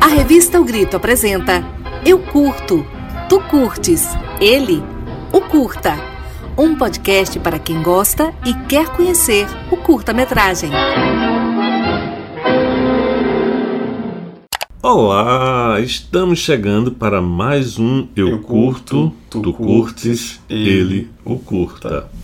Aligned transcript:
A 0.00 0.06
revista 0.08 0.60
O 0.60 0.64
Grito 0.64 0.96
apresenta 0.96 1.64
Eu 2.04 2.18
Curto, 2.18 2.84
Tu 3.28 3.40
Curtes, 3.40 4.06
Ele, 4.38 4.82
O 5.32 5.40
Curta. 5.40 5.94
Um 6.58 6.76
podcast 6.76 7.38
para 7.38 7.58
quem 7.58 7.82
gosta 7.82 8.34
e 8.44 8.52
quer 8.68 8.90
conhecer 8.90 9.46
o 9.70 9.76
curta-metragem. 9.78 10.70
Olá, 14.82 15.80
estamos 15.80 16.40
chegando 16.40 16.92
para 16.92 17.22
mais 17.22 17.78
um 17.78 18.06
Eu, 18.14 18.28
Eu 18.28 18.38
Curto, 18.40 18.96
Curto, 18.96 19.16
Tu 19.30 19.40
Tu 19.40 19.52
Curtes, 19.54 19.76
Curtes, 19.86 20.40
Ele 20.50 20.68
Ele 20.68 21.10
o 21.24 21.38
Curta. 21.38 22.19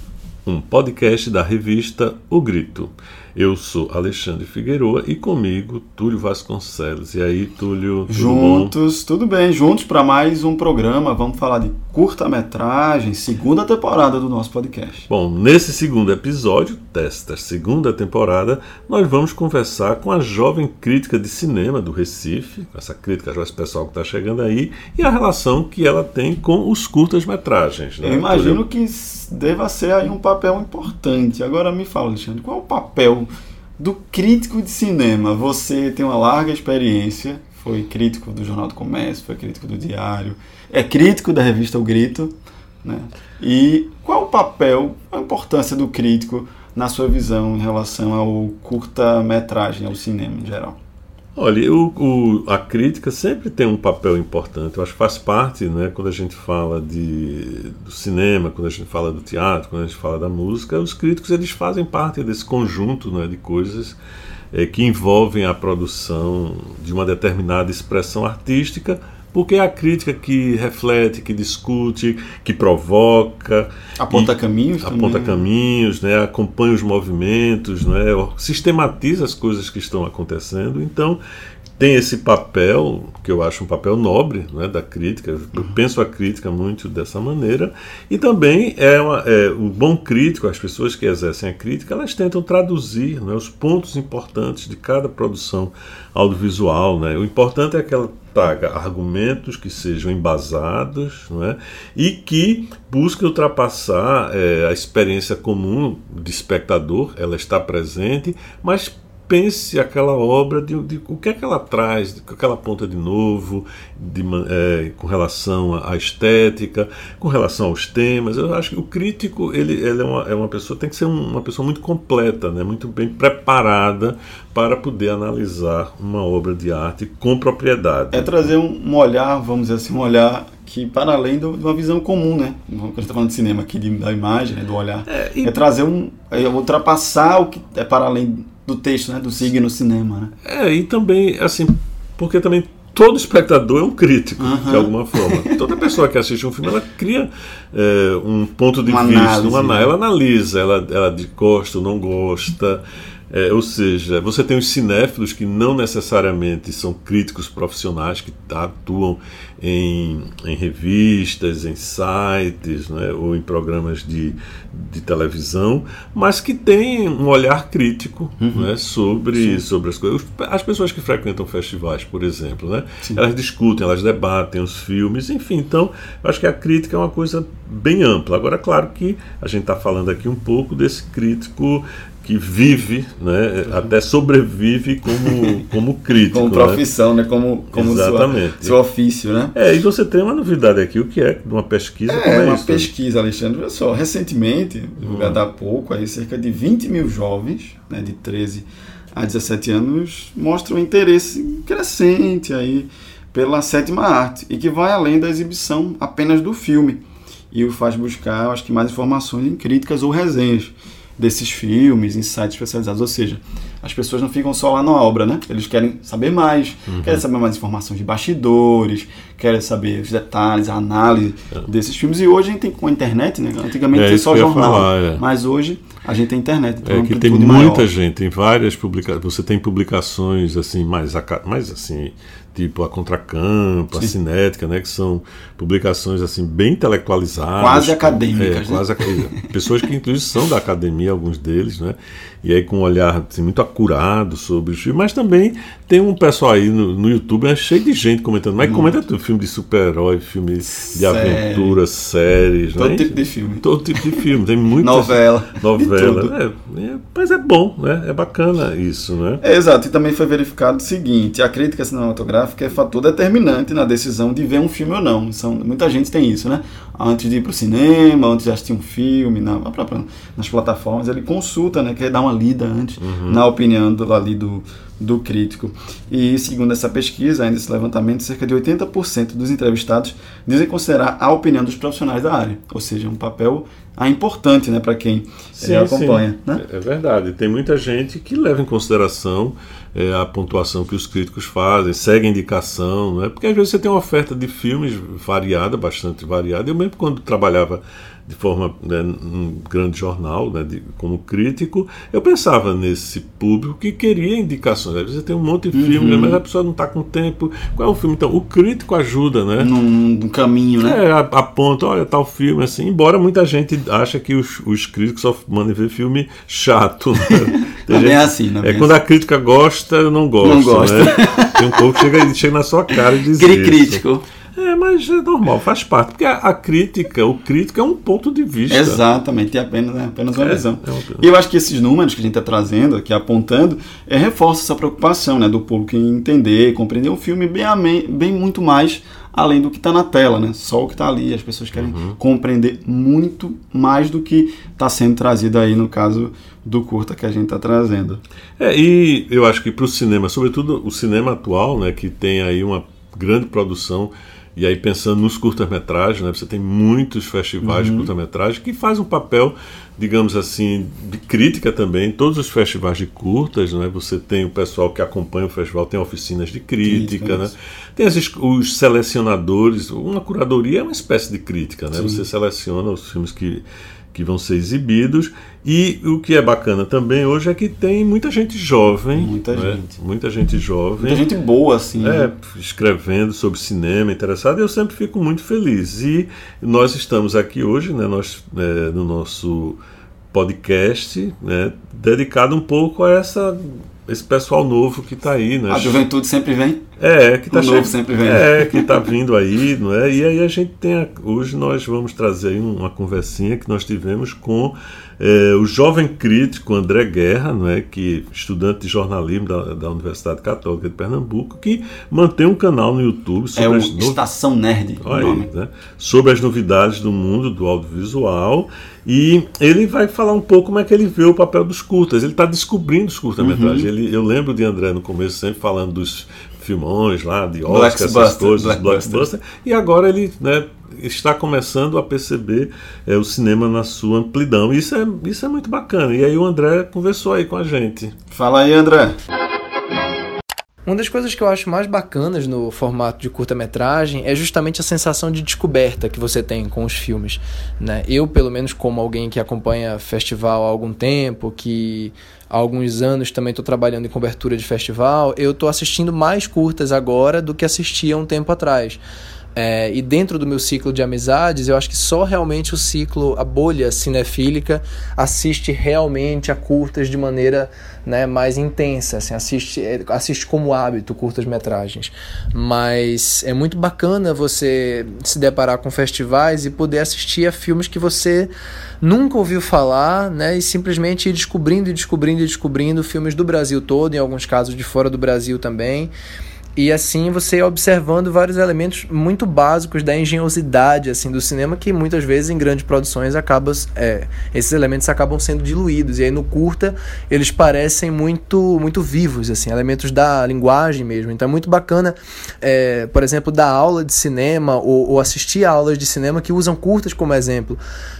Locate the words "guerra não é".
407.04-407.82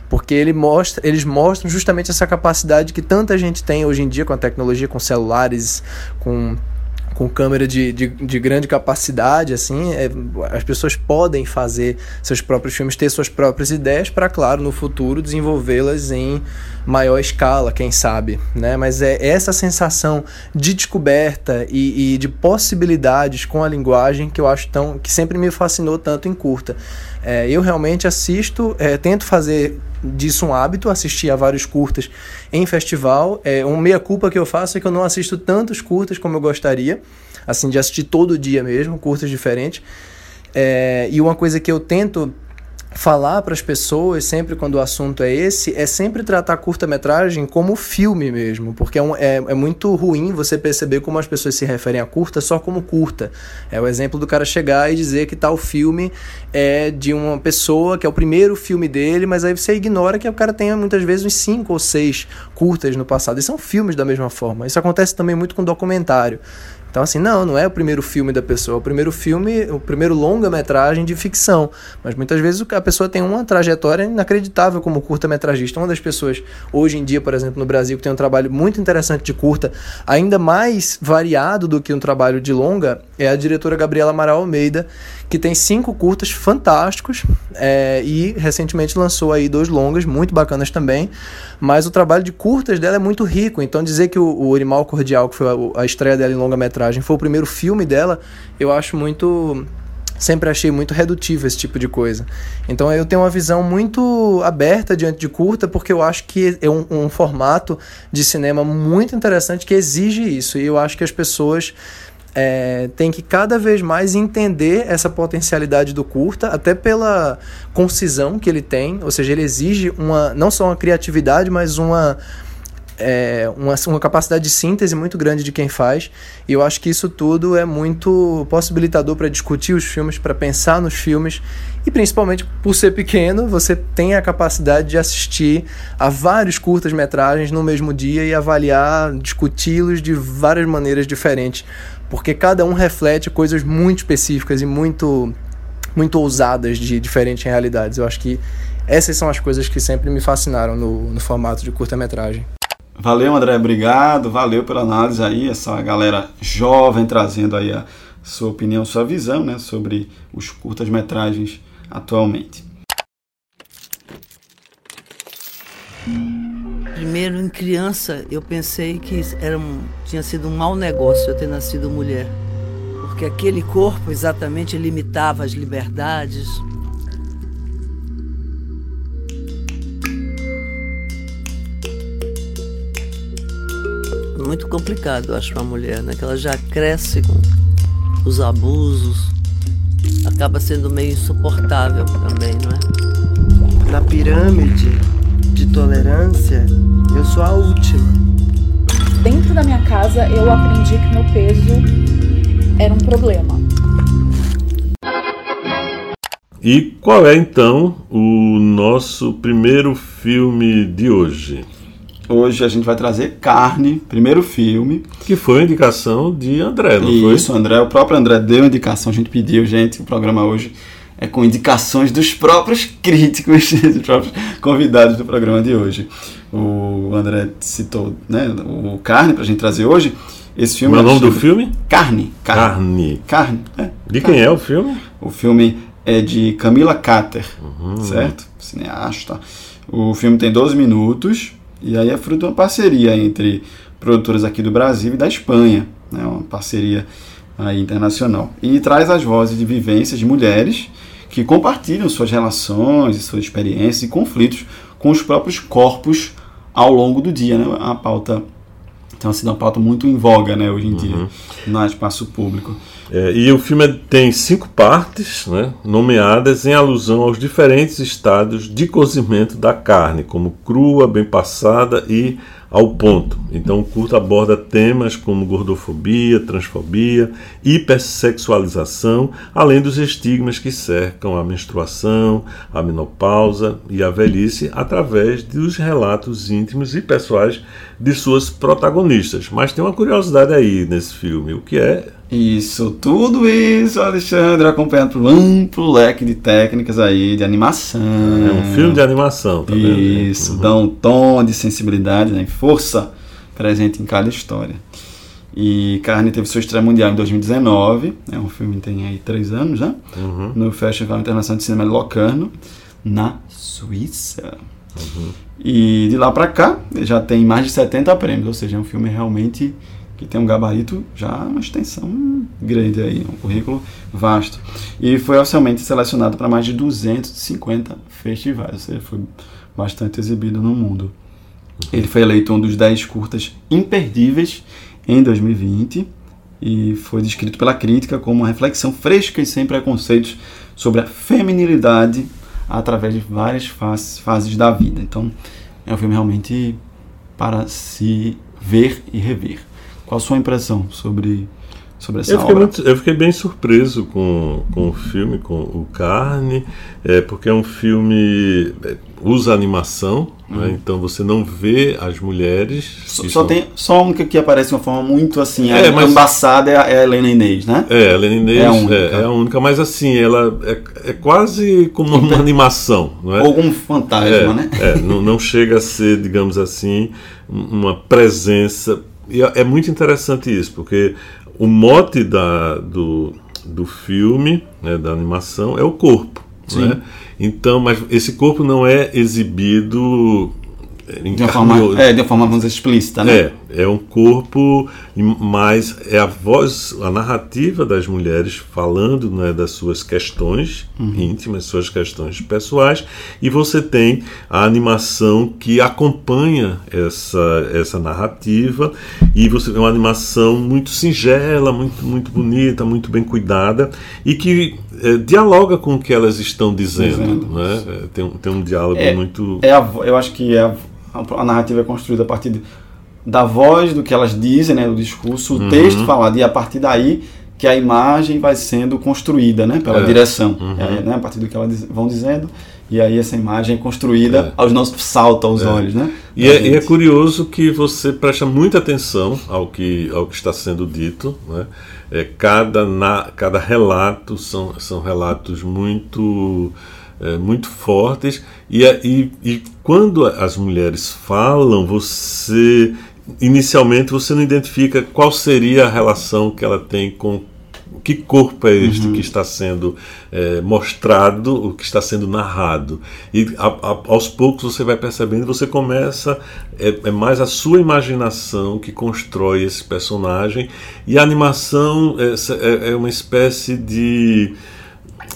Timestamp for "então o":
207.34-208.20, 273.52-273.84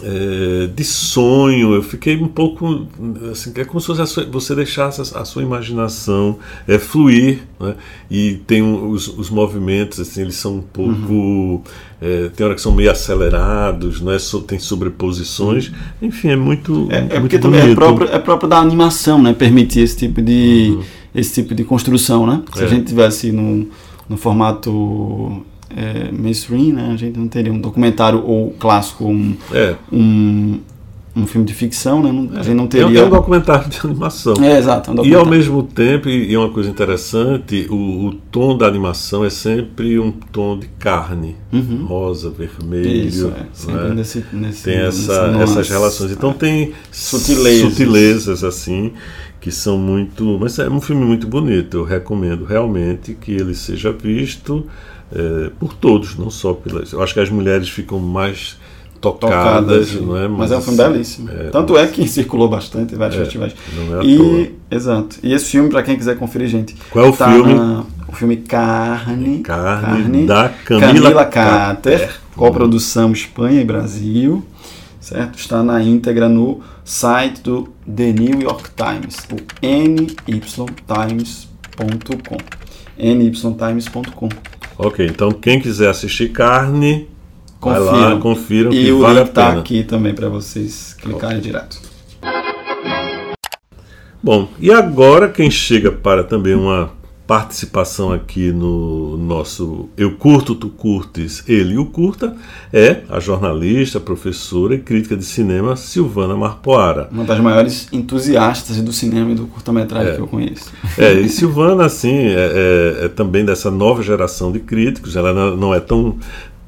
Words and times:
É, 0.02 0.66
de 0.74 0.84
sonho, 0.84 1.74
eu 1.74 1.82
fiquei 1.82 2.16
um 2.16 2.28
pouco 2.28 2.86
assim, 3.30 3.52
é 3.56 3.64
como 3.64 3.80
se 3.80 3.86
fosse 3.86 4.00
a 4.00 4.06
sua- 4.06 4.24
você 4.26 4.54
deixasse 4.54 5.00
a, 5.00 5.20
a 5.20 5.24
sua 5.24 5.42
imaginação 5.42 6.38
é, 6.66 6.78
fluir, 6.78 7.40
né? 7.58 7.74
e 8.10 8.34
tem 8.46 8.62
um- 8.62 8.88
os, 8.90 9.08
os 9.08 9.30
movimentos 9.30 10.00
assim, 10.00 10.22
eles 10.22 10.36
são 10.36 10.56
um 10.56 10.62
pouco 10.62 11.62
é, 12.02 12.30
tem 12.34 12.46
hora 12.46 12.54
que 12.54 12.60
são 12.62 12.72
meio 12.74 12.90
acelerados, 12.90 14.00
não 14.00 14.12
é? 14.12 14.18
So- 14.18 14.40
tem 14.40 14.58
sobreposições, 14.58 15.70
enfim, 16.00 16.28
é 16.28 16.36
muito 16.36 16.88
É, 16.90 16.96
é 16.96 17.00
muito 17.00 17.20
porque 17.20 17.38
também 17.38 17.60
é 17.60 17.62
bonito. 17.64 17.76
próprio, 17.78 18.08
é 18.08 18.18
próprio 18.18 18.48
da 18.48 18.58
animação, 18.58 19.22
né? 19.22 19.32
Permitir 19.34 19.80
esse 19.80 19.96
tipo 19.96 20.22
de, 20.22 20.78
esse 21.14 21.42
tipo 21.42 21.54
de 21.54 21.62
construção, 21.64 22.26
né? 22.26 22.42
Se 22.54 22.60
Uhum. 22.60 22.64
É. 22.64 22.66
a 22.66 22.74
gente 22.74 22.86
tivesse 22.86 23.32
no, 23.32 23.68
no 24.08 24.16
formato 24.16 25.42
é, 25.76 26.10
mainstream, 26.12 26.74
né? 26.74 26.90
A 26.92 26.96
gente 26.96 27.18
não 27.18 27.28
teria 27.28 27.52
um 27.52 27.60
documentário 27.60 28.22
ou 28.24 28.50
clássico, 28.58 29.04
um, 29.06 29.36
É, 29.52 29.74
um, 29.92 30.58
um 31.16 31.26
filme 31.26 31.44
de 31.46 31.52
ficção, 31.54 32.02
né? 32.02 32.12
Não- 32.12 32.38
a 32.38 32.42
gente 32.42 32.54
não 32.54 32.64
é, 32.64 32.68
teria... 32.68 33.00
é 33.00 33.04
um 33.04 33.10
documentário 33.10 33.68
de 33.68 33.78
animação. 33.84 34.34
É, 34.42 34.58
exato. 34.58 34.90
é 34.90 35.00
um 35.00 35.04
E 35.04 35.14
ao 35.14 35.26
mesmo 35.26 35.62
tempo, 35.62 36.08
e 36.08 36.36
uma 36.36 36.50
coisa 36.50 36.70
interessante, 36.70 37.66
o, 37.70 38.06
o 38.06 38.14
tom 38.30 38.56
da 38.56 38.66
animação 38.66 39.24
é 39.24 39.30
sempre 39.30 39.98
um 39.98 40.10
tom 40.12 40.58
de 40.58 40.66
carne, 40.78 41.36
Uhum. 41.52 41.84
rosa, 41.86 42.30
vermelho. 42.30 42.88
Isso, 43.08 43.26
é. 43.36 43.46
Sempre 43.52 43.88
né? 43.88 43.94
nesse, 43.94 44.24
nesse, 44.32 44.62
tem 44.64 44.76
essa, 44.76 45.34
essas 45.42 45.68
relações. 45.68 46.12
Então 46.12 46.32
tem 46.32 46.72
Sutilezas. 46.92 47.70
sutilezas 47.72 48.44
assim 48.44 48.92
que 49.40 49.50
são 49.50 49.78
muito. 49.78 50.38
Mas 50.40 50.58
é 50.58 50.68
um 50.68 50.80
filme 50.80 51.04
muito 51.04 51.26
bonito. 51.26 51.78
Eu 51.78 51.84
recomendo 51.84 52.44
realmente 52.44 53.14
que 53.14 53.32
ele 53.32 53.54
seja 53.54 53.90
visto 53.92 54.66
eh, 55.12 55.50
por 55.58 55.74
todos, 55.74 56.16
não 56.16 56.30
só 56.30 56.52
pelas. 56.52 56.92
Eu 56.92 57.02
acho 57.02 57.14
que 57.14 57.20
as 57.20 57.30
mulheres 57.30 57.68
ficam 57.68 57.98
mais 57.98 58.58
tocadas, 59.00 59.88
tocadas, 59.88 59.94
não 60.02 60.14
é? 60.16 60.28
mas 60.28 60.52
é 60.52 60.58
um 60.58 60.60
filme 60.60 60.76
belíssimo. 60.76 61.30
é, 61.30 61.44
Tanto 61.48 61.74
é 61.76 61.86
que 61.86 62.06
circulou 62.08 62.48
bastante 62.50 62.94
em 62.94 62.98
vários 62.98 63.18
É, 63.18 63.24
festivais. 63.24 63.54
não 63.74 63.98
é 64.00 64.04
e, 64.04 64.16
toa. 64.18 64.48
exato. 64.76 65.16
E 65.22 65.32
esse 65.32 65.46
filme, 65.50 65.70
pra 65.70 65.82
quem 65.82 65.96
quiser 65.96 66.18
conferir, 66.18 66.48
gente. 66.48 66.76
Qual 66.90 67.06
é 67.06 67.08
o 67.08 67.12
tá 67.16 67.32
filme? 67.32 67.54
na- 67.54 67.84
o 68.06 68.12
filme 68.12 68.36
Carne. 68.38 69.38
Carne, 69.40 70.26
da 70.26 70.48
Camila 70.64 71.24
Cater, 71.24 71.98
Cater. 72.00 72.20
coprodução 72.36 73.12
Espanha 73.12 73.60
e 73.60 73.64
Brasil. 73.64 74.44
Certo? 75.00 75.38
Está 75.38 75.62
na 75.62 75.82
íntegra 75.82 76.28
no 76.28 76.60
site 76.84 77.40
do 77.40 77.72
The 77.84 78.12
New 78.12 78.40
York 78.42 78.70
Times, 78.76 79.16
o 79.32 79.36
nytimes.com. 79.66 80.68
nytimes.com. 82.98 84.28
Ok, 84.78 85.06
então 85.06 85.30
quem 85.32 85.60
quiser 85.60 85.88
assistir 85.88 86.30
carne, 86.32 87.08
vai 87.60 87.80
lá, 87.80 88.16
confiram 88.18 88.72
E 88.72 88.84
que 88.84 88.92
o 88.92 89.00
vale 89.00 89.20
link 89.20 89.32
tá 89.32 89.48
pena. 89.48 89.60
aqui 89.60 89.82
também 89.84 90.14
para 90.14 90.28
vocês 90.28 90.94
clicarem 91.00 91.40
direto. 91.40 91.80
Bom, 94.22 94.48
e 94.58 94.70
agora 94.70 95.28
quem 95.30 95.50
chega 95.50 95.90
para 95.90 96.22
também 96.22 96.54
uma 96.54 96.90
participação 97.34 98.12
aqui 98.12 98.50
no 98.50 99.16
nosso 99.16 99.88
Eu 99.96 100.16
Curto, 100.16 100.52
Tu 100.52 100.68
Curtes, 100.68 101.44
Ele 101.46 101.78
o 101.78 101.86
Curta, 101.86 102.34
é 102.72 103.02
a 103.08 103.20
jornalista, 103.20 104.00
professora 104.00 104.74
e 104.74 104.78
crítica 104.80 105.16
de 105.16 105.24
cinema 105.24 105.76
Silvana 105.76 106.36
Marpoara. 106.36 107.08
Uma 107.12 107.22
das 107.22 107.38
maiores 107.38 107.86
entusiastas 107.92 108.82
do 108.82 108.92
cinema 108.92 109.30
e 109.30 109.36
do 109.36 109.46
curta-metragem 109.46 110.10
É. 110.10 110.16
que 110.16 110.20
eu 110.20 110.26
conheço. 110.26 110.72
É, 110.98 111.12
e 111.12 111.28
Silvana, 111.28 111.84
assim, 111.84 112.10
é, 112.16 112.98
é- 113.02 113.04
é 113.04 113.08
também 113.08 113.44
dessa 113.44 113.70
nova 113.70 114.02
geração 114.02 114.50
de 114.50 114.58
críticos, 114.58 115.14
ela 115.14 115.32
não- 115.32 115.56
não 115.56 115.72
é 115.72 115.78
tão, 115.78 116.16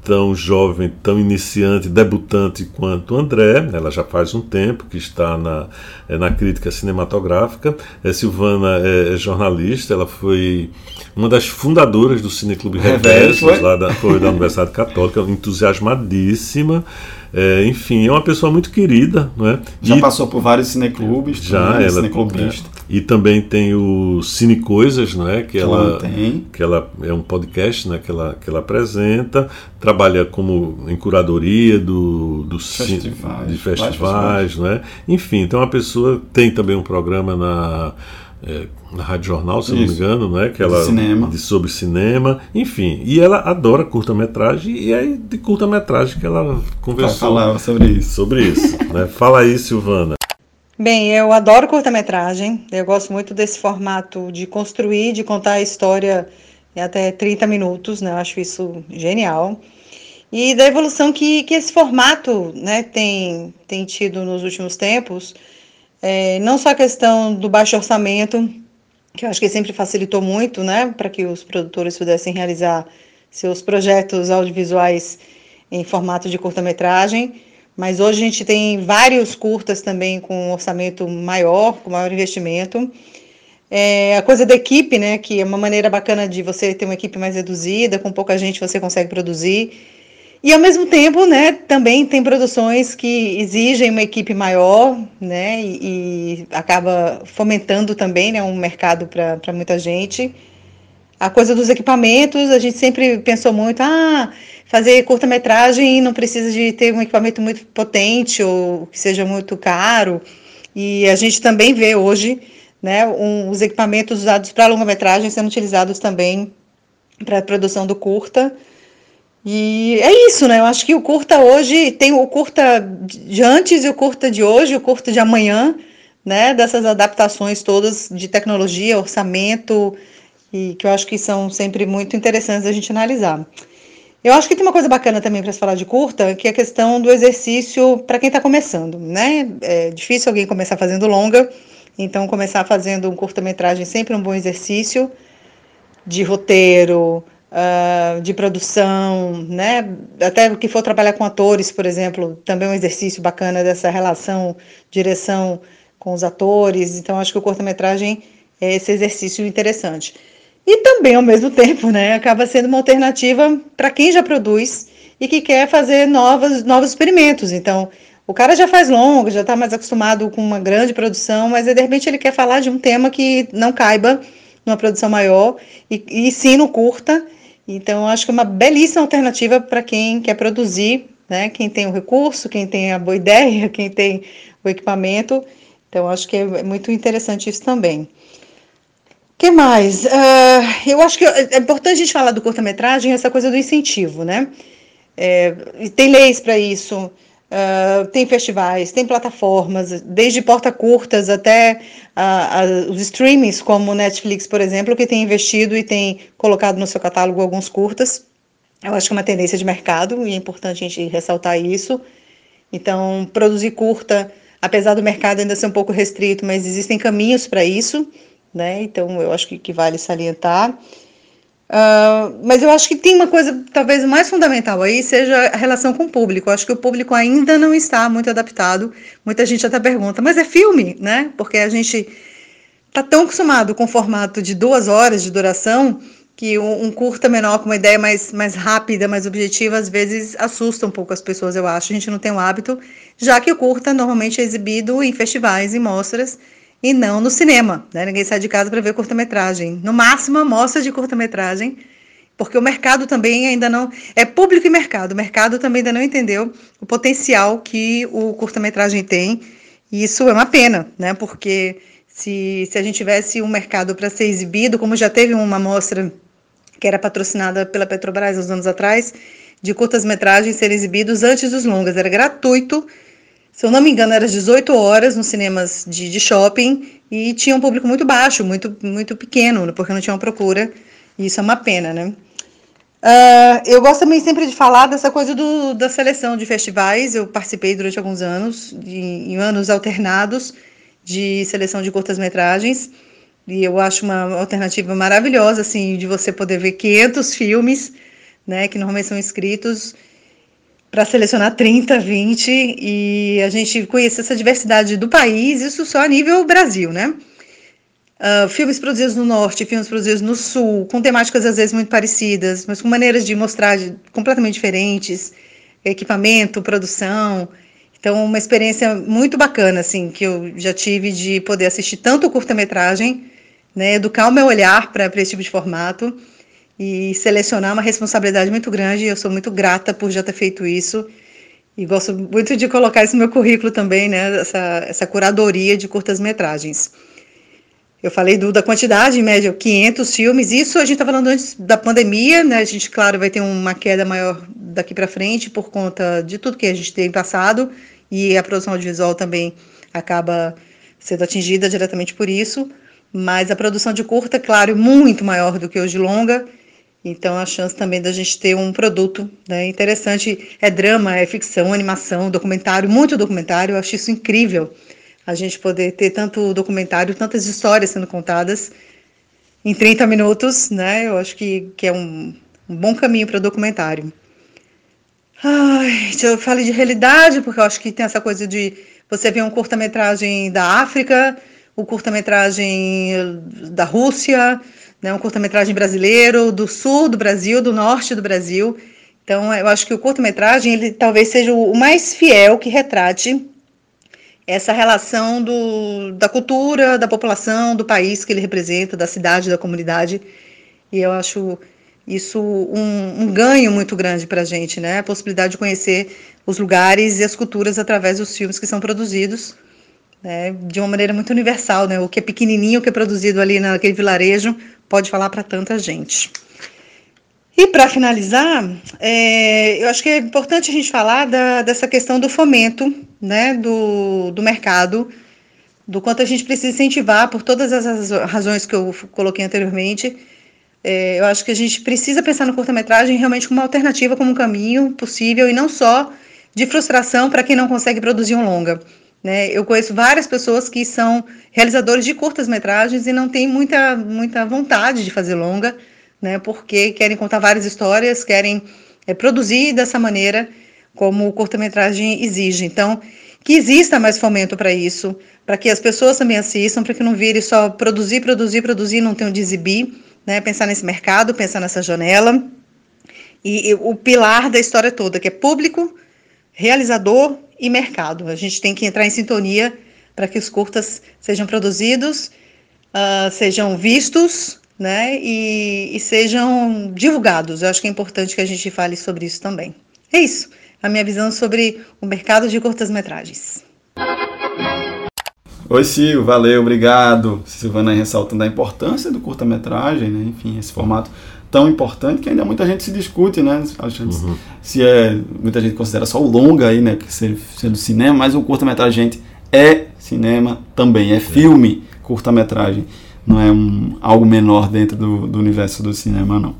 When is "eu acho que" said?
69.25-69.47, 120.59-120.95, 130.87-131.19, 134.23-134.55, 190.87-191.25, 208.83-209.13, 219.21-219.57, 222.61-222.95, 226.49-226.71, 371.07-371.71, 377.59-377.91, 389.53-389.93, 419.83-420.09, 431.19-431.51, 477.61-477.87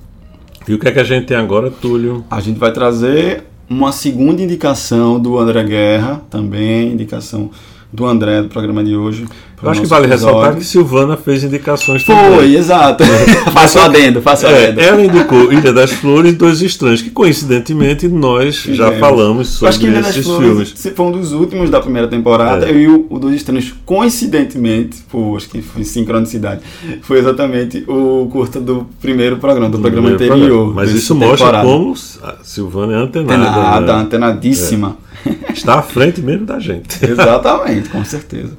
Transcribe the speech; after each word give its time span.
E 0.68 0.76
o 0.76 0.80
que 0.80 0.88
é 0.88 0.92
que 0.92 1.00
a 1.00 1.04
gente 1.04 1.26
tem 1.26 1.36
agora, 1.36 1.72
Túlio? 1.72 2.24
A 2.30 2.40
gente 2.40 2.60
vai 2.60 2.72
trazer 2.72 3.46
uma 3.68 3.92
segunda 3.92 4.44
indicação 4.44 5.20
do 5.20 5.40
André 5.40 5.64
Guerra, 5.64 6.22
também, 6.30 6.94
indicação 6.94 7.50
do 7.94 8.08
André 8.08 8.42
do 8.42 8.50
programa 8.50 8.84
de 8.84 8.96
hoje. 8.96 9.26
Eu 9.62 9.70
acho 9.70 9.82
que 9.82 9.88
vale 9.88 10.08
episódio. 10.08 10.36
ressaltar 10.36 10.60
que 10.60 10.66
Silvana 10.66 11.16
fez 11.16 11.42
indicações 11.44 12.04
Foi, 12.04 12.14
também. 12.14 12.56
exato. 12.56 13.04
faço 13.54 13.80
adendo, 13.80 14.22
faço 14.22 14.46
é, 14.46 14.68
adendo. 14.68 14.82
Ela 14.82 15.06
indicou 15.06 15.54
Ilha 15.54 15.72
das 15.72 15.92
Flores 15.92 16.34
e 16.34 16.36
Dois 16.36 16.62
Estranhos, 16.62 17.02
que 17.02 17.10
coincidentemente 17.10 18.08
nós 18.10 18.56
já 18.56 18.92
falamos 18.94 19.48
sobre 19.50 19.70
acho 19.70 19.80
que 19.80 19.86
Ilha 19.86 20.00
esses 20.00 20.16
das 20.18 20.26
Flores 20.26 20.72
filmes. 20.72 20.96
Foi 20.96 21.06
um 21.06 21.12
dos 21.14 21.32
últimos 21.32 21.70
da 21.70 21.80
primeira 21.80 22.10
temporada. 22.10 22.68
É. 22.68 22.74
E 22.74 22.88
o, 22.90 23.06
o 23.10 23.18
Dois 23.20 23.36
Estranhos, 23.36 23.74
coincidentemente, 23.86 25.02
pô, 25.10 25.38
acho 25.38 25.48
que 25.48 25.62
foi 25.62 25.86
sincronicidade, 25.86 26.62
foi 27.04 27.20
exatamente 27.20 27.86
o 27.88 28.28
curta 28.30 28.60
do 28.60 28.86
primeiro 29.00 29.38
programa, 29.38 29.70
do, 29.70 29.78
do 29.78 29.82
programa 29.82 30.10
anterior. 30.10 30.38
Programa. 30.40 30.74
Mas 30.74 30.92
isso 30.92 31.16
mostra 31.16 31.62
como 31.62 31.94
a 32.22 32.36
Silvana 32.44 32.94
é 32.94 32.98
antenada. 32.98 33.36
Antenada, 33.36 33.94
né? 33.94 34.02
antenadíssima. 34.02 34.98
É. 35.10 35.13
Está 35.54 35.80
à 35.80 35.82
frente 35.82 36.22
mesmo 36.22 36.46
da 36.46 36.60
gente. 36.60 37.00
Exatamente, 37.04 37.90
com 37.90 38.04
certeza. 38.04 38.58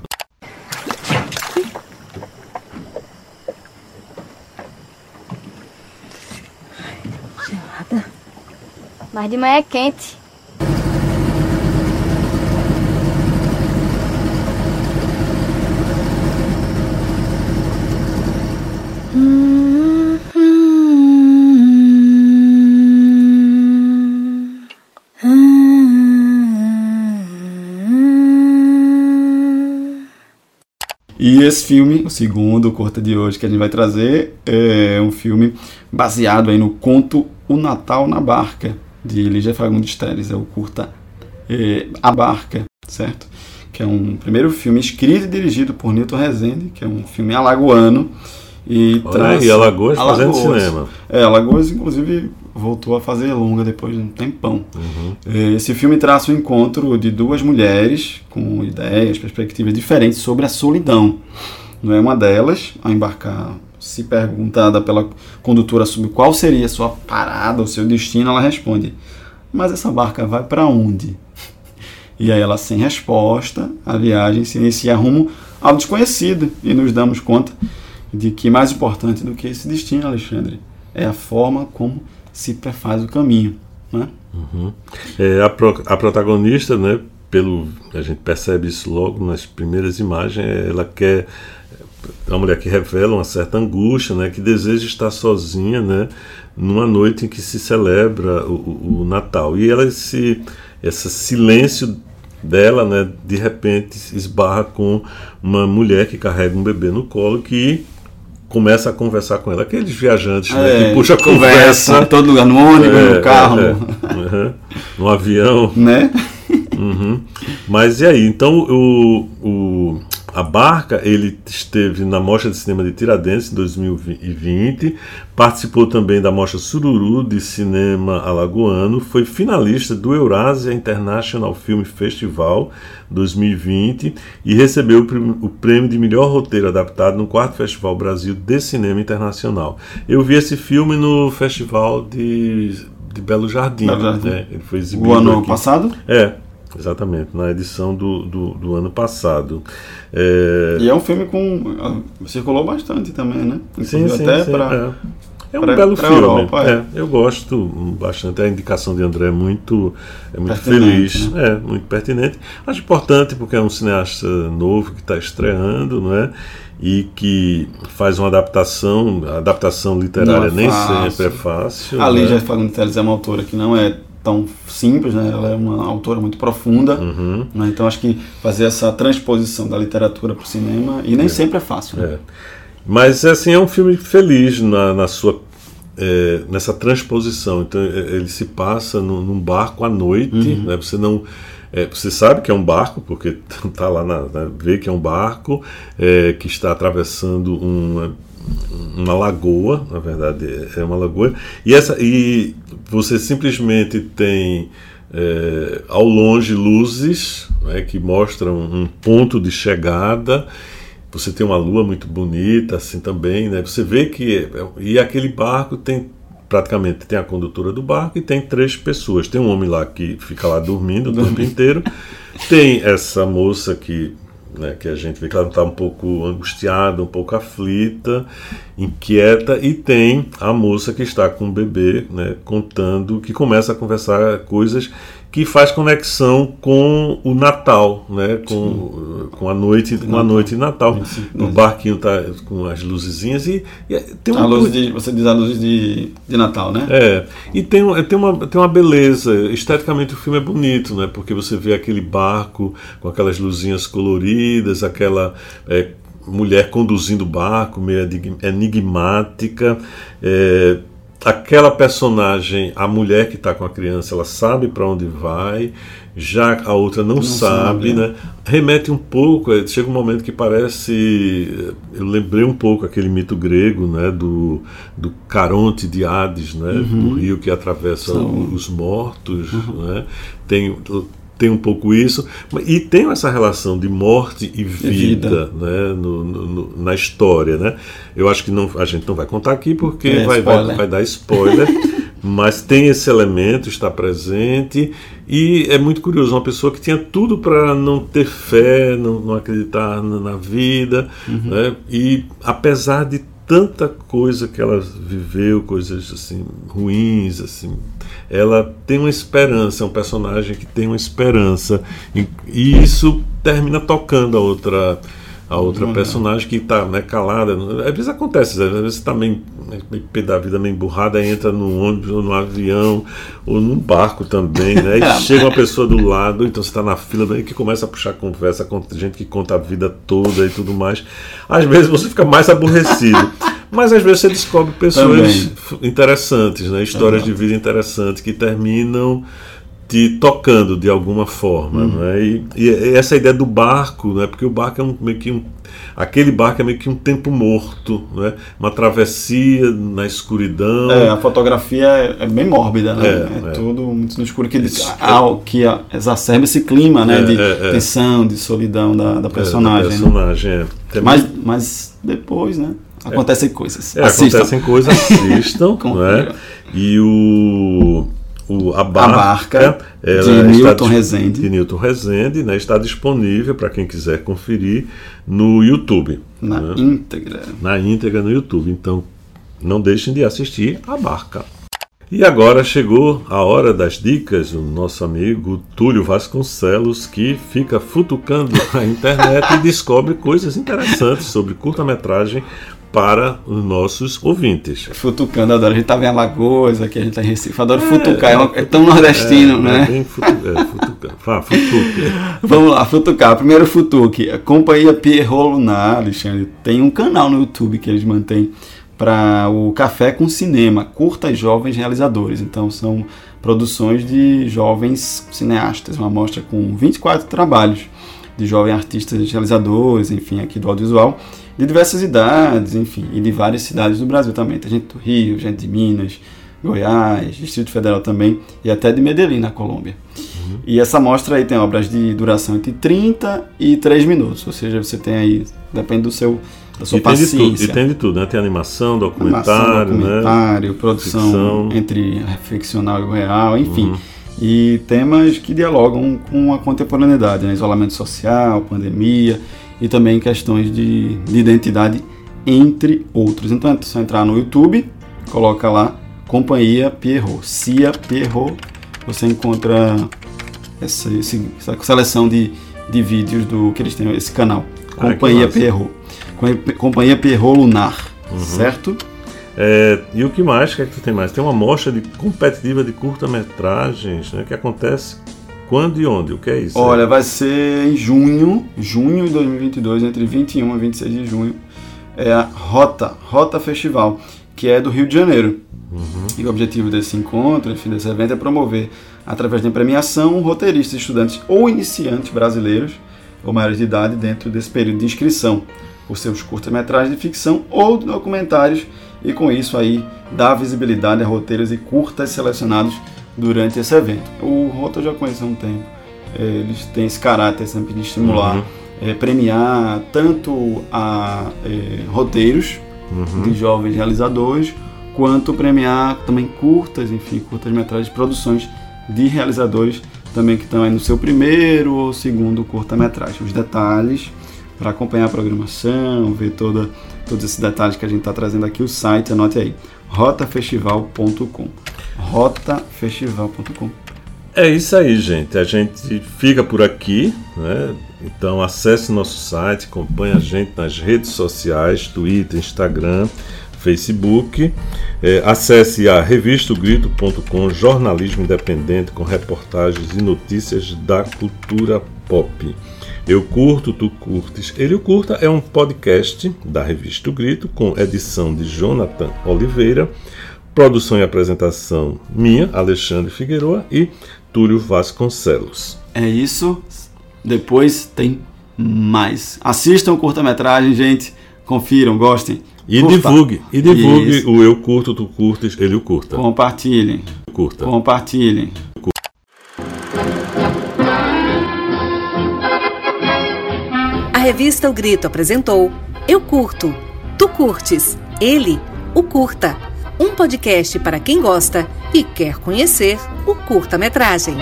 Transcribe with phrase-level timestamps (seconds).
[7.47, 8.05] Gelada.
[9.13, 10.24] Mas de manhã é quente.
[31.35, 35.01] E esse filme, o segundo, o curta de hoje que a gente vai trazer, é
[35.01, 35.53] um filme
[35.91, 40.31] baseado aí no conto O Natal na Barca, de Lígia Fagundes Teles.
[40.31, 40.91] É o curta
[41.51, 43.27] é, A Barca, certo?
[43.73, 47.35] Que é um primeiro filme escrito e dirigido por Newton Rezende, que é um filme
[47.35, 48.13] alagoano.
[48.65, 50.89] E Olha traz aí, Alagoas, Alagoas fazendo cinema.
[51.09, 54.65] É, Alagoas, inclusive, voltou a fazer longa depois de um tempão.
[54.75, 55.17] Uhum.
[55.27, 60.49] É, esse filme traça o encontro de duas mulheres com ideias, perspectivas diferentes sobre a
[60.49, 61.19] solidão.
[61.83, 65.11] Não é uma delas, ao embarcar, se perguntada pela
[65.43, 68.95] condutora sobre qual seria a sua parada, o seu destino, ela responde:
[69.53, 71.17] Mas essa barca vai para onde?
[72.17, 77.19] E aí ela, sem resposta, a viagem se inicia rumo ao desconhecido e nos damos
[77.19, 77.53] conta
[78.13, 80.61] de que mais importante do que esse destino, Alexandre,
[80.95, 82.01] é a forma como
[82.35, 83.57] se prefaz o caminho.
[83.91, 84.09] Né?
[84.35, 84.73] Uhum.
[85.19, 90.45] É, a, pro, a protagonista, né, pelo, a gente percebe isso logo nas primeiras imagens,
[90.69, 91.27] ela quer
[92.27, 96.09] é uma mulher que revela uma certa angústia, né, que deseja estar sozinha, né,
[96.57, 99.57] numa noite em que se celebra o, o, o Natal.
[99.57, 100.43] E ela esse
[100.83, 101.97] esse silêncio
[102.43, 105.03] dela, né, de repente esbarra com
[105.43, 107.87] uma mulher que carrega um bebê no colo que
[108.55, 109.63] começa a conversar com ela.
[109.63, 112.07] Aqueles viajantes né, É, que puxa conversa, conversa.
[112.07, 113.59] todo lugar, no ônibus, É, no carro.
[113.61, 114.15] é, é.
[114.15, 114.53] Uhum.
[114.97, 115.73] No avião.
[115.77, 116.09] Né?
[116.79, 117.21] Uhum.
[117.69, 118.25] Mas e aí?
[118.27, 120.01] Então o, o,
[120.35, 124.97] a Barca ele esteve na Mostra de Cinema de Tiradentes em 2020,
[125.37, 132.73] participou também da Mostra Sururu de Cinema Alagoano, foi finalista do Eurasia International Film Festival
[133.09, 134.13] 2020
[134.45, 135.07] e recebeu
[135.41, 139.79] o, prêmio de melhor roteiro adaptado no quarto Festival Brasil de Cinema Internacional.
[140.09, 143.87] Eu vi esse filme no Festival de, de Belo Jardim.
[143.87, 144.29] Belo Jardim.
[144.29, 144.47] né?
[144.51, 145.47] Ele foi exibido O ano aqui.
[145.47, 145.93] passado?
[146.09, 146.35] É,
[146.79, 149.63] exatamente, na edição do, do, do ano passado.
[150.13, 151.77] É, E é um filme com.
[151.81, 153.61] ah, Circulou bastante também, né?
[153.73, 154.93] Inclusive sim, até sim, pra.
[155.03, 155.25] é.
[155.53, 156.23] É um pra- belo pra filme.
[156.23, 156.73] Europa, é.
[156.73, 156.83] é.
[156.97, 157.57] eu gosto
[158.01, 158.43] bastante.
[158.43, 159.95] A indicação de André é muito,
[160.33, 162.39] é muito Pertinente, feliz, é muito pertinente.
[162.67, 166.31] Acho importante porque é um cineasta novo que está estreando, não é?
[166.81, 172.03] E que faz uma adaptação, a adaptação literária é nem sempre é fácil.
[172.03, 172.21] A né?
[172.21, 175.29] Lígia Fagundes Teles é uma autora que não é tão simples, né?
[175.31, 176.95] Ela é uma autora muito profunda.
[176.99, 177.47] Uhum.
[177.55, 177.69] né?
[177.69, 181.61] Então acho que fazer essa transposição da literatura para o cinema, e nem sempre é
[181.61, 181.99] fácil.
[181.99, 182.15] né?
[182.15, 182.19] É.
[182.87, 185.41] Mas assim é um filme feliz na, na sua
[185.97, 187.63] é, nessa transposição.
[187.63, 190.35] Então é, ele se passa num, num barco à noite.
[190.35, 190.65] Uhum.
[190.65, 190.77] Né?
[190.77, 191.23] Você não
[191.73, 193.39] é, você sabe que é um barco porque
[193.77, 195.63] tá lá na, na- vê que é um barco
[195.99, 198.15] é, que está atravessando uma
[198.97, 202.55] uma lagoa, na verdade é uma lagoa, e essa e
[202.91, 204.71] você simplesmente tem
[205.13, 210.47] é, ao longe luzes né, que mostram um ponto de chegada.
[211.13, 213.63] Você tem uma lua muito bonita assim também, né?
[213.63, 216.11] Você vê que e aquele barco tem
[216.49, 219.29] praticamente tem a condutora do barco e tem três pessoas.
[219.29, 221.83] Tem um homem lá que fica lá dormindo o tempo inteiro.
[222.49, 224.17] Tem essa moça que
[224.59, 228.27] né, que a gente vê que ela está um pouco angustiada, um pouco aflita,
[228.77, 233.75] inquieta, e tem a moça que está com o bebê, né, contando, que começa a
[233.75, 234.91] conversar coisas
[235.35, 240.57] que faz conexão com o Natal, né, com, com a noite, com a noite de
[240.57, 240.97] Natal.
[241.35, 245.11] O barquinho tá com as luzezinhas e, e tem A uma luz coisa- de, você
[245.11, 246.87] diz a luz de, de Natal, né?
[246.89, 249.35] é, e tem, um- tem, uma, tem uma beleza.
[249.51, 251.11] Esteticamente o filme é bonito, né?
[251.13, 255.35] Porque você vê aquele barco com aquelas luzinhas coloridas, aquela
[255.67, 255.89] é,
[256.29, 259.79] mulher conduzindo o barco, meio enig- enigmática.
[260.23, 260.79] é,
[261.25, 265.73] aquela personagem, a mulher que está com a criança, ela sabe para onde vai,
[266.17, 268.15] já a outra não, Não sabe, sabe, né?
[268.45, 271.75] Remete um pouco, é, chega um momento que parece.
[271.93, 274.11] Eu lembrei um pouco aquele mito grego, né?
[274.13, 274.63] Do,
[274.97, 276.73] do Caronte de Hades, né?
[276.73, 277.09] Uhum.
[277.09, 280.05] Do rio que atravessa São- os mortos, né?
[280.47, 280.77] Tem,
[281.37, 282.27] tem um pouco isso,
[282.67, 285.51] e tem essa relação de morte e vida, vida.
[285.61, 285.95] né?
[286.01, 287.77] No, no- na história, né?
[288.17, 290.87] Eu acho que não, a gente não vai contar aqui porque É, vai, vai, vai
[290.87, 291.67] dar spoiler.
[292.27, 294.93] Mas tem esse elemento, está presente,
[295.29, 296.31] e é muito curioso.
[296.35, 301.07] Uma pessoa que tinha tudo para não ter fé, não, não acreditar na, na vida,
[301.29, 301.41] Uhum.
[301.51, 301.77] né?
[301.91, 307.77] e apesar de tanta coisa que ela viveu, coisas assim ruins, assim,
[308.31, 311.83] ela tem uma esperança, é um personagem que tem uma esperança,
[312.15, 315.01] e, e isso termina tocando a outra
[315.49, 315.93] a outra Uhum.
[315.93, 317.53] personagem que está né, calada.
[317.87, 319.41] Às vezes acontece, às vezes está meio,
[319.91, 323.05] meio pé da vida meio emburrada, entra num ônibus ou num avião
[323.45, 324.99] ou num barco também, né?
[325.05, 327.89] E chega uma pessoa do lado, então você está na fila daí que começa a
[327.89, 331.05] puxar conversa com gente que conta a vida toda e tudo mais.
[331.49, 333.31] Às vezes você fica mais aborrecido.
[333.71, 335.89] Mas às vezes você descobre pessoas Também.
[335.89, 336.83] interessantes, né?
[336.83, 339.25] histórias de vida interessantes que terminam
[339.95, 341.87] te tocando de alguma forma, Uhum.
[341.89, 342.21] não é?
[342.21, 344.27] E, e essa ideia do barco, né?
[344.27, 345.41] Porque o barco é um, meio que um
[345.97, 348.33] aquele barco é meio que um tempo morto, né?
[348.59, 350.91] Uma travessia na escuridão.
[350.91, 353.07] É, a fotografia é, é bem mórbida, né?
[353.07, 353.11] É,
[353.47, 353.53] É, é.
[353.53, 354.93] tudo muito no escuro que, Isso.
[355.01, 357.21] ah, que a- exacerba esse clima, né?
[357.21, 357.71] É, de é, é.
[357.71, 359.83] tensão, de solidão da, da É, personagem.
[359.85, 359.97] da né?
[360.01, 360.67] personagem, é.
[360.93, 362.75] Tem Mas, mas depois, né?
[363.05, 363.97] Acontecem coisas.
[363.97, 364.39] É, Assistam.
[364.39, 366.33] acontecem coisas, assistam, né?
[366.73, 368.09] E o,
[368.49, 371.41] o a barca, Barca, ela de Newton Rezende.
[371.41, 372.57] de Newton Rezende, né?
[372.57, 374.87] Está disponível para quem quiser conferir
[375.27, 376.75] no YouTube, Na né?
[376.77, 377.43] íntegra.
[377.63, 378.71] na íntegra no YouTube.
[378.71, 379.05] Então,
[379.63, 381.45] não deixem de assistir a barca.
[382.13, 388.53] E agora chegou a hora das dicas, o nosso amigo Túlio Vasconcelos, que fica futucando
[388.75, 392.45] a internet e descobre coisas interessantes sobre curta-metragem
[392.95, 394.89] para os nossos ouvintes.
[394.93, 395.73] Futucando, adoro.
[395.73, 397.61] A gente tava em Alagoas, aqui a gente tá em Recife.
[397.61, 399.99] Adoro futucar, é, uma- é tão nordestino, é, né?
[400.01, 401.15] É futu, é, futuca.
[401.19, 402.39] Fala, futuca.
[402.41, 403.37] Vamos lá, futucar.
[403.37, 404.31] Primeiro futuque.
[404.31, 408.53] A Companhia Pierrot Lunar, Alexandre, tem um canal no YouTube que eles mantêm
[408.97, 412.41] para o Café com Cinema, curtas jovens realizadores.
[412.41, 413.05] Então são
[413.43, 417.81] produções de jovens cineastas, uma mostra com 24 trabalhos
[418.37, 421.19] de jovens artistas realizadores, enfim, aqui do audiovisual,
[421.57, 424.59] de diversas idades, enfim, e de várias cidades do Brasil também.
[424.59, 426.21] Tem gente do Rio, gente de Minas,
[426.63, 429.97] Goiás, Distrito Federal também, e até de Medellín, na Colômbia.
[430.67, 434.83] E essa mostra aí tem obras de duração entre 30 e 3 minutos, ou seja,
[434.83, 436.41] você tem aí, depende do seu,
[436.79, 437.65] da sua E tem, de tudo, paciência.
[437.65, 438.27] e tem de tudo, né?
[438.27, 439.99] Tem animação, Animação, documentário, né?
[440.01, 441.69] documentário, produção Ficção.
[441.73, 443.89] entre ficcional e o real, enfim.
[443.91, 443.97] Uhum.
[444.41, 447.53] E temas que dialogam com a contemporaneidade, né?
[447.53, 449.41] isolamento social, pandemia
[449.81, 452.03] e também questões de, de identidade,
[452.47, 453.51] entre outros.
[453.53, 454.89] Então é só entrar no YouTube,
[455.31, 455.97] coloca lá
[456.29, 458.55] Companhia Pierrot, Cia Pierrot,
[459.07, 459.97] você encontra
[460.81, 461.09] essa,
[461.59, 462.53] essa seleção de,
[462.91, 464.65] de vídeos do que eles têm, esse canal.
[464.99, 465.49] Ah, Companhia.
[465.49, 465.91] Pierrot.
[466.37, 468.39] Com- Companhia Pierrot Lunar, Uhum.
[468.39, 468.97] certo?
[469.57, 470.73] É, e o que mais?
[470.73, 471.31] O que é que tu tem mais?
[471.31, 474.45] Tem uma mostra de competitiva de curta-metragens, né?
[474.47, 475.17] Que acontece
[475.69, 476.33] quando e onde?
[476.33, 476.79] O que é isso?
[476.79, 481.55] Olha, vai ser em junho, junho de 2022, entre 21 e 26 de junho.
[482.17, 484.21] É a Rota, Rota Festival,
[484.55, 485.61] que é do Rio de Janeiro.
[486.37, 488.91] E o objetivo desse encontro, enfim, desse evento é promover,
[489.27, 492.93] através da premiação, roteiristas, estudantes ou iniciantes brasileiros
[493.45, 495.63] ou maiores de idade dentro desse período de inscrição
[496.07, 498.87] por seus curtas-metragens de ficção ou documentários
[499.25, 502.95] e com isso aí dar visibilidade a roteiros e curtas selecionados
[503.37, 504.31] durante esse evento.
[504.43, 505.83] O Rota eu já conheço há um tempo.
[506.39, 508.63] É, Eles têm esse caráter sempre de estimular, Uhum.
[509.03, 512.79] é, premiar tanto a é, roteiros
[513.13, 513.43] Uhum.
[513.43, 514.75] de jovens realizadores,
[515.15, 518.69] quanto premiar também curtas, enfim, curtas-metragens, produções
[519.09, 520.03] de realizadores
[520.35, 523.37] também que estão aí no seu primeiro ou segundo curta-metragem.
[523.45, 524.33] Os detalhes
[524.77, 526.91] para acompanhar a programação, ver toda,
[527.29, 529.75] todos esses detalhes que a gente está trazendo aqui, o site, anote aí,
[530.09, 531.69] rotafestival.com.
[532.17, 533.91] rotafestival.com.
[534.57, 535.59] É isso aí, gente.
[535.59, 537.95] A gente fica por aqui, né?
[538.23, 543.29] Então acesse nosso site, acompanhe a gente nas redes sociais, Twitter, Instagram,
[543.79, 544.73] Facebook.
[545.23, 552.75] É, acesse a revistogrito.com, jornalismo independente com reportagens e notícias da cultura pop.
[553.27, 554.75] Eu curto, tu curtes.
[554.77, 560.11] Ele o curta é um podcast da revista O Grito com edição de Jonathan Oliveira.
[560.75, 564.09] Produção e apresentação minha, Alexandre Figueroa e
[564.53, 565.97] Túlio Vasconcelos.
[566.13, 566.83] É isso.
[567.45, 568.41] Depois tem
[568.77, 569.59] mais.
[569.63, 571.33] Assistam o curta-metragem, gente.
[571.65, 572.61] Confiram, gostem.
[572.89, 573.17] E Curta.
[573.17, 574.51] divulgue, e divulgue Isso.
[574.51, 576.37] o Eu Curto, Tu Curtes, Ele o Curta.
[576.37, 577.23] Compartilhem.
[577.53, 577.85] Curta.
[577.85, 578.71] Compartilhem.
[584.33, 585.91] A revista O Grito apresentou
[586.29, 586.95] Eu Curto,
[587.39, 588.79] Tu Curtes, Ele,
[589.15, 589.94] o Curta.
[590.19, 594.55] Um podcast para quem gosta e quer conhecer o curta-metragem.